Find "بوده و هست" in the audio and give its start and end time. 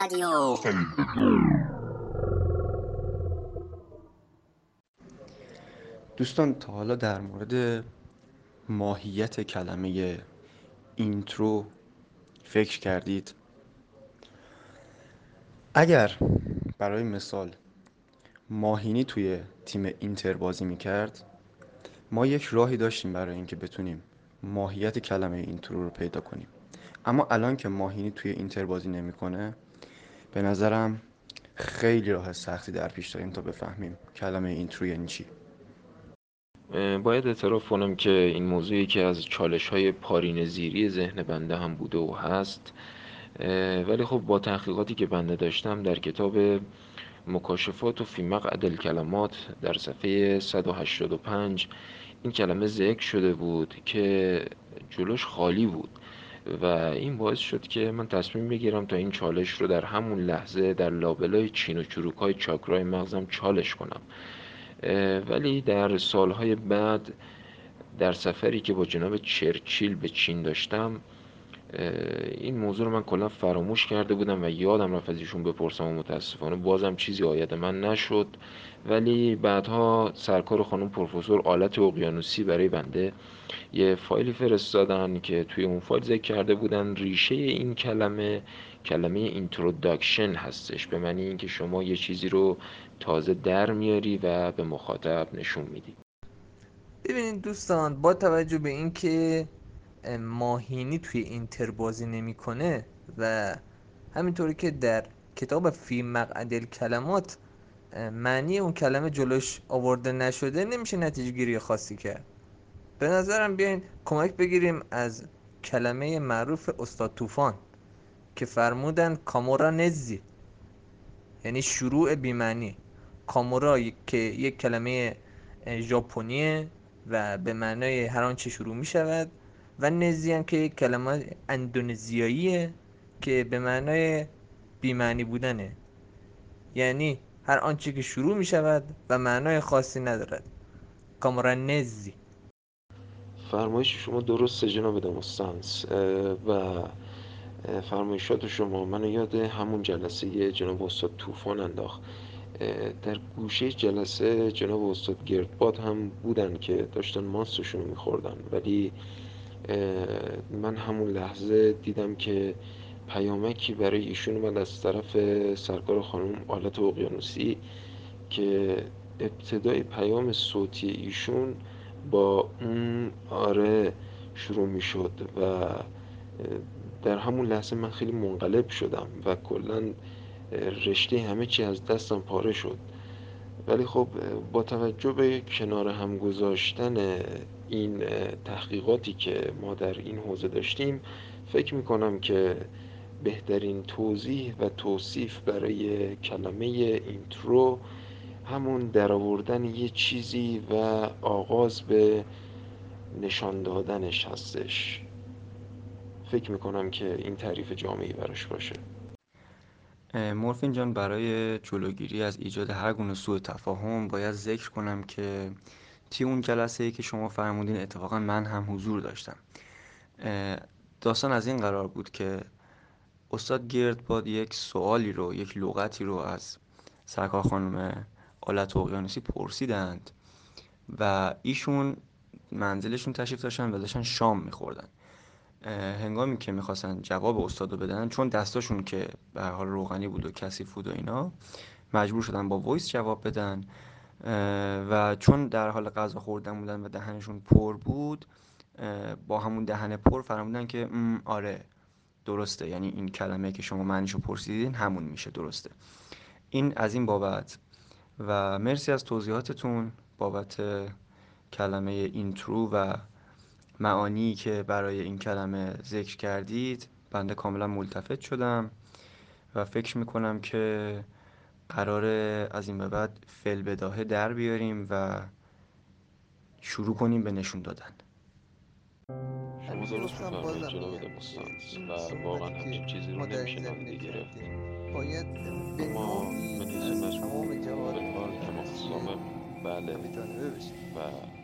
41.74-42.72